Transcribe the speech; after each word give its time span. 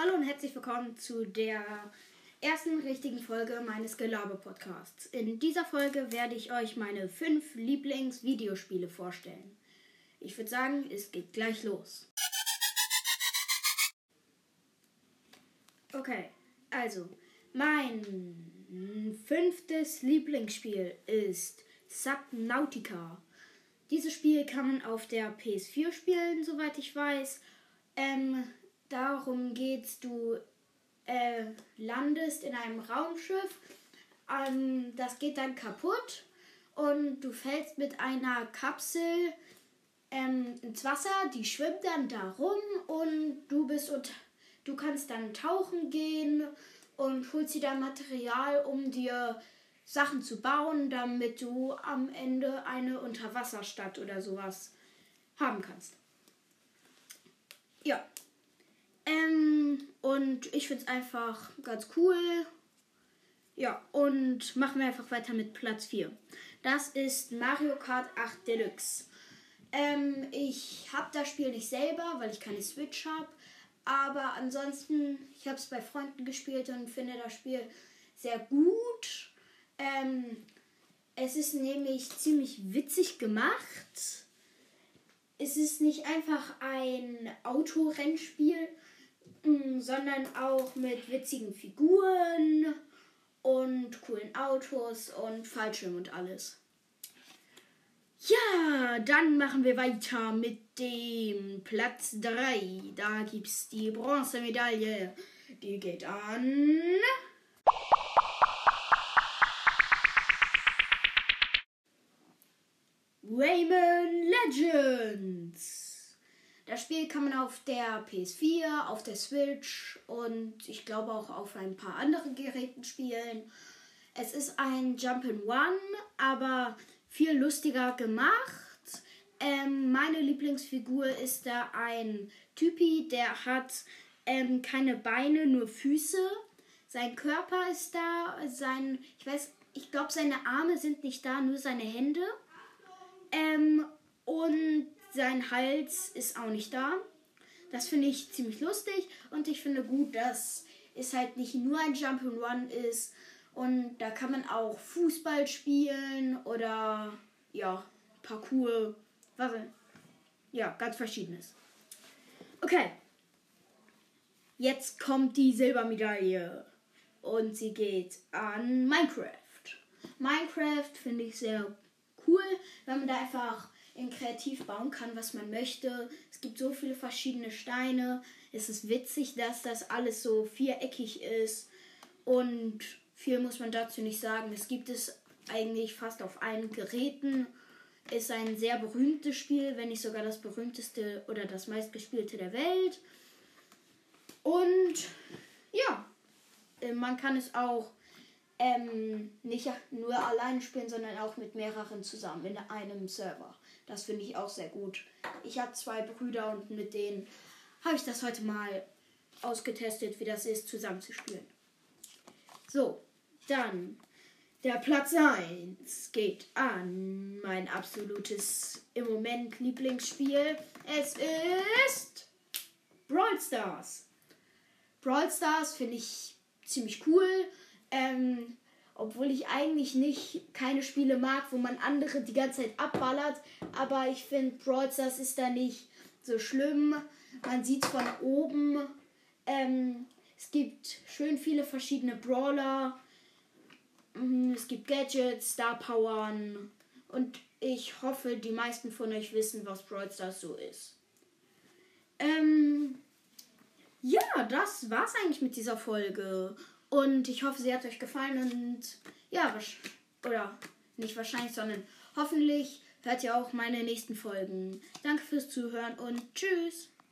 Hallo 0.00 0.14
und 0.14 0.22
herzlich 0.22 0.54
willkommen 0.54 0.96
zu 0.96 1.24
der 1.24 1.90
ersten 2.40 2.78
richtigen 2.82 3.18
Folge 3.18 3.60
meines 3.66 3.96
Gelaber-Podcasts. 3.96 5.06
In 5.06 5.40
dieser 5.40 5.64
Folge 5.64 6.12
werde 6.12 6.36
ich 6.36 6.52
euch 6.52 6.76
meine 6.76 7.08
fünf 7.08 7.56
Lieblings-Videospiele 7.56 8.88
vorstellen. 8.88 9.56
Ich 10.20 10.38
würde 10.38 10.50
sagen, 10.50 10.88
es 10.88 11.10
geht 11.10 11.32
gleich 11.32 11.64
los. 11.64 12.08
Okay, 15.92 16.26
also, 16.70 17.08
mein 17.52 19.16
fünftes 19.26 20.02
Lieblingsspiel 20.02 20.94
ist 21.06 21.64
Subnautica. 21.88 23.20
Dieses 23.90 24.12
Spiel 24.12 24.46
kann 24.46 24.68
man 24.68 24.84
auf 24.84 25.08
der 25.08 25.36
PS4 25.36 25.90
spielen, 25.90 26.44
soweit 26.44 26.78
ich 26.78 26.94
weiß. 26.94 27.40
Ähm, 27.96 28.44
darum 28.88 29.54
geht's, 29.54 30.00
du 30.00 30.38
äh, 31.06 31.44
landest 31.76 32.44
in 32.44 32.54
einem 32.54 32.80
Raumschiff, 32.80 33.58
ähm, 34.30 34.94
das 34.96 35.18
geht 35.18 35.38
dann 35.38 35.54
kaputt 35.54 36.24
und 36.74 37.20
du 37.20 37.32
fällst 37.32 37.78
mit 37.78 37.98
einer 38.00 38.46
Kapsel 38.46 39.32
ähm, 40.10 40.54
ins 40.62 40.84
Wasser, 40.84 41.10
die 41.34 41.44
schwimmt 41.44 41.84
dann 41.84 42.08
da 42.08 42.30
rum 42.38 42.60
und 42.86 43.46
du 43.48 43.66
bist 43.66 43.90
und 43.90 44.10
du 44.64 44.76
kannst 44.76 45.10
dann 45.10 45.34
tauchen 45.34 45.90
gehen 45.90 46.46
und 46.96 47.32
holst 47.32 47.54
dir 47.54 47.60
dann 47.60 47.80
Material, 47.80 48.64
um 48.64 48.90
dir 48.90 49.40
Sachen 49.84 50.20
zu 50.20 50.42
bauen, 50.42 50.90
damit 50.90 51.40
du 51.40 51.72
am 51.72 52.12
Ende 52.12 52.64
eine 52.66 53.00
Unterwasserstadt 53.00 53.98
oder 53.98 54.20
sowas 54.20 54.72
haben 55.38 55.62
kannst. 55.62 55.94
Ja. 57.84 58.04
Und 60.18 60.52
ich 60.52 60.66
finde 60.66 60.82
es 60.82 60.88
einfach 60.88 61.52
ganz 61.62 61.86
cool. 61.96 62.16
Ja, 63.54 63.80
und 63.92 64.56
machen 64.56 64.80
wir 64.80 64.88
einfach 64.88 65.08
weiter 65.12 65.32
mit 65.32 65.52
Platz 65.52 65.86
4. 65.86 66.10
Das 66.62 66.88
ist 66.88 67.30
Mario 67.30 67.76
Kart 67.76 68.10
8 68.18 68.48
Deluxe. 68.48 69.04
Ähm, 69.70 70.26
ich 70.32 70.88
habe 70.92 71.08
das 71.12 71.28
Spiel 71.28 71.50
nicht 71.50 71.68
selber, 71.68 72.16
weil 72.18 72.30
ich 72.30 72.40
keine 72.40 72.60
Switch 72.60 73.06
habe. 73.06 73.28
Aber 73.84 74.32
ansonsten, 74.32 75.18
ich 75.36 75.46
habe 75.46 75.56
es 75.56 75.66
bei 75.66 75.80
Freunden 75.80 76.24
gespielt 76.24 76.68
und 76.68 76.90
finde 76.90 77.14
das 77.22 77.34
Spiel 77.34 77.60
sehr 78.16 78.40
gut. 78.40 79.30
Ähm, 79.78 80.44
es 81.14 81.36
ist 81.36 81.54
nämlich 81.54 82.08
ziemlich 82.10 82.72
witzig 82.72 83.20
gemacht. 83.20 84.26
Es 85.38 85.56
ist 85.56 85.80
nicht 85.80 86.06
einfach 86.06 86.56
ein 86.58 87.30
Autorennspiel, 87.44 88.68
sondern 89.44 90.26
auch 90.36 90.74
mit 90.74 91.10
witzigen 91.10 91.54
Figuren 91.54 92.74
und 93.42 94.00
coolen 94.02 94.34
Autos 94.34 95.10
und 95.10 95.46
Fallschirm 95.46 95.96
und 95.96 96.12
alles. 96.14 96.60
Ja, 98.20 98.98
dann 98.98 99.38
machen 99.38 99.62
wir 99.62 99.76
weiter 99.76 100.32
mit 100.32 100.78
dem 100.78 101.62
Platz 101.62 102.16
3. 102.20 102.92
Da 102.96 103.22
gibt 103.22 103.46
es 103.46 103.68
die 103.68 103.92
Bronzemedaille. 103.92 105.14
Die 105.62 105.78
geht 105.78 106.04
an. 106.04 106.80
Rayman 113.22 114.32
Legends. 114.48 115.77
Das 116.68 116.82
Spiel 116.82 117.08
kann 117.08 117.24
man 117.24 117.32
auf 117.32 117.64
der 117.64 118.06
PS4, 118.06 118.88
auf 118.88 119.02
der 119.02 119.16
Switch 119.16 119.98
und 120.06 120.68
ich 120.68 120.84
glaube 120.84 121.12
auch 121.12 121.30
auf 121.30 121.56
ein 121.56 121.78
paar 121.78 121.96
anderen 121.96 122.34
Geräten 122.34 122.84
spielen. 122.84 123.50
Es 124.12 124.34
ist 124.34 124.58
ein 124.58 124.98
Jump'n'One, 124.98 125.78
aber 126.18 126.76
viel 127.08 127.32
lustiger 127.38 127.92
gemacht. 127.92 128.34
Ähm, 129.40 129.90
meine 129.92 130.20
Lieblingsfigur 130.20 131.06
ist 131.06 131.46
da 131.46 131.70
ein 131.72 132.30
Typi, 132.54 133.08
der 133.10 133.46
hat 133.46 133.72
ähm, 134.26 134.60
keine 134.60 134.96
Beine, 134.96 135.46
nur 135.46 135.68
Füße. 135.68 136.18
Sein 136.86 137.16
Körper 137.16 137.70
ist 137.70 137.94
da, 137.94 138.46
sein, 138.46 138.98
ich 139.18 139.26
weiß, 139.26 139.54
ich 139.72 139.90
glaube, 139.90 140.12
seine 140.12 140.46
Arme 140.46 140.76
sind 140.76 141.02
nicht 141.02 141.24
da, 141.24 141.40
nur 141.40 141.56
seine 141.56 141.84
Hände. 141.84 142.20
Ähm, 143.32 143.86
und 144.26 144.88
sein 145.14 145.50
Hals 145.50 146.10
ist 146.10 146.38
auch 146.38 146.50
nicht 146.50 146.72
da. 146.72 146.94
Das 147.72 147.88
finde 147.88 148.08
ich 148.08 148.32
ziemlich 148.32 148.60
lustig 148.60 149.08
und 149.30 149.48
ich 149.48 149.60
finde 149.60 149.82
gut, 149.82 150.14
dass 150.14 150.64
es 150.94 151.12
halt 151.12 151.36
nicht 151.36 151.54
nur 151.54 151.78
ein 151.78 151.94
Jump'n'Run 151.94 152.68
ist 152.70 153.12
und 153.54 153.98
da 153.98 154.10
kann 154.10 154.30
man 154.30 154.48
auch 154.48 154.78
Fußball 154.78 155.46
spielen 155.46 156.38
oder 156.44 157.12
ja, 157.52 157.84
Parkour, 158.22 158.94
was 159.36 159.52
ja, 160.52 160.74
ganz 160.78 160.96
verschiedenes. 160.96 161.54
Okay. 162.60 162.92
Jetzt 164.56 164.98
kommt 164.98 165.36
die 165.36 165.52
Silbermedaille 165.52 166.64
und 167.22 167.56
sie 167.56 167.72
geht 167.72 168.18
an 168.32 168.88
Minecraft. 168.88 169.28
Minecraft 170.18 170.90
finde 171.00 171.24
ich 171.24 171.38
sehr 171.38 171.76
cool, 172.26 172.42
weil 172.86 172.98
man 172.98 173.06
da 173.06 173.18
einfach 173.18 173.68
in 173.98 174.10
kreativ 174.10 174.64
bauen 174.64 174.90
kann, 174.90 175.14
was 175.14 175.34
man 175.34 175.50
möchte. 175.50 176.08
Es 176.30 176.40
gibt 176.40 176.58
so 176.58 176.72
viele 176.72 176.94
verschiedene 176.94 177.50
Steine. 177.50 178.22
Es 178.52 178.68
ist 178.68 178.88
witzig, 178.88 179.34
dass 179.34 179.62
das 179.62 179.90
alles 179.90 180.22
so 180.22 180.44
viereckig 180.46 181.22
ist. 181.22 181.68
Und 182.24 182.78
viel 183.14 183.40
muss 183.40 183.58
man 183.58 183.72
dazu 183.72 184.00
nicht 184.00 184.20
sagen. 184.20 184.52
Es 184.52 184.68
gibt 184.68 184.88
es 184.88 185.18
eigentlich 185.48 185.94
fast 185.94 186.22
auf 186.22 186.42
allen 186.42 186.70
Geräten. 186.70 187.46
Ist 188.10 188.30
ein 188.30 188.56
sehr 188.56 188.78
berühmtes 188.78 189.36
Spiel, 189.36 189.76
wenn 189.76 189.88
nicht 189.88 190.00
sogar 190.00 190.22
das 190.22 190.40
berühmteste 190.40 191.24
oder 191.28 191.44
das 191.44 191.66
meistgespielte 191.66 192.36
der 192.38 192.52
Welt. 192.52 193.00
Und 194.42 194.94
ja, 195.72 196.06
äh, 196.80 196.92
man 196.92 197.16
kann 197.16 197.36
es 197.36 197.54
auch 197.54 197.90
ähm, 198.58 199.38
nicht 199.42 199.70
nur 199.90 200.14
alleine 200.14 200.60
spielen, 200.60 200.88
sondern 200.88 201.16
auch 201.18 201.36
mit 201.36 201.54
mehreren 201.54 202.02
zusammen 202.02 202.44
in 202.44 202.56
einem 202.56 203.06
Server. 203.06 203.54
Das 203.86 204.04
finde 204.04 204.24
ich 204.24 204.36
auch 204.36 204.48
sehr 204.48 204.68
gut. 204.68 205.04
Ich 205.44 205.58
habe 205.58 205.72
zwei 205.72 206.02
Brüder 206.02 206.50
und 206.50 206.70
mit 206.70 206.92
denen 206.92 207.26
habe 207.84 207.96
ich 207.96 208.04
das 208.04 208.22
heute 208.22 208.42
mal 208.42 208.84
ausgetestet, 209.42 210.18
wie 210.18 210.24
das 210.24 210.46
ist, 210.46 210.68
zusammen 210.68 211.00
zu 211.00 211.12
spielen. 211.12 211.46
So, 212.68 213.00
dann 213.46 213.98
der 214.64 214.78
Platz 214.78 215.14
1 215.14 216.10
geht 216.10 216.48
an 216.54 217.40
mein 217.42 217.68
absolutes 217.68 218.82
im 218.94 219.06
Moment 219.06 219.60
Lieblingsspiel. 219.60 220.58
Es 220.84 221.14
ist 221.86 222.26
Brawl 223.06 223.40
Stars. 223.40 224.06
Brawl 225.00 225.30
Stars 225.30 225.76
finde 225.76 225.94
ich 225.94 226.34
ziemlich 226.64 227.06
cool. 227.06 227.24
Ähm, 227.90 228.56
obwohl 228.94 229.30
ich 229.30 229.46
eigentlich 229.46 229.94
nicht 229.94 230.52
keine 230.52 230.82
Spiele 230.82 231.18
mag, 231.18 231.44
wo 231.52 231.56
man 231.56 231.78
andere 231.78 232.20
die 232.20 232.32
ganze 232.32 232.62
Zeit 232.62 232.72
abballert. 232.78 233.40
Aber 233.78 234.08
ich 234.08 234.24
finde, 234.24 234.56
Brawl 234.56 234.90
Stars 234.90 235.20
ist 235.20 235.38
da 235.38 235.48
nicht 235.50 235.88
so 236.22 236.38
schlimm. 236.38 236.96
Man 237.46 237.64
sieht 237.64 237.86
von 237.86 238.04
oben. 238.20 238.88
Ähm, 239.46 240.06
es 240.36 240.50
gibt 240.50 240.98
schön 241.06 241.38
viele 241.38 241.62
verschiedene 241.64 242.16
Brawler. 242.16 242.98
Mhm, 244.14 244.52
es 244.52 244.66
gibt 244.66 244.88
Gadgets, 244.88 245.52
Star 245.52 245.78
Powern. 245.78 246.70
Und 247.08 247.38
ich 247.60 248.02
hoffe, 248.02 248.36
die 248.36 248.50
meisten 248.50 248.90
von 248.90 249.12
euch 249.12 249.32
wissen, 249.32 249.64
was 249.64 249.84
Brawl 249.84 250.10
Stars 250.10 250.40
so 250.40 250.54
ist. 250.54 250.96
Ähm, 252.18 252.98
ja, 254.02 254.20
das 254.48 254.90
war's 254.90 255.14
eigentlich 255.22 255.42
mit 255.42 255.56
dieser 255.56 255.76
Folge. 255.76 256.56
Und 256.90 257.28
ich 257.28 257.42
hoffe, 257.42 257.60
sie 257.60 257.74
hat 257.74 257.84
euch 257.84 257.98
gefallen 257.98 258.38
und 258.38 258.80
ja, 259.30 259.54
oder 260.24 260.58
nicht 260.96 261.16
wahrscheinlich, 261.16 261.52
sondern 261.52 261.82
hoffentlich 262.16 262.82
hört 263.02 263.22
ihr 263.22 263.36
auch 263.36 263.52
meine 263.52 263.82
nächsten 263.84 264.16
Folgen. 264.16 264.80
Danke 265.02 265.22
fürs 265.22 265.48
Zuhören 265.48 265.98
und 265.98 266.34
tschüss. 266.34 266.88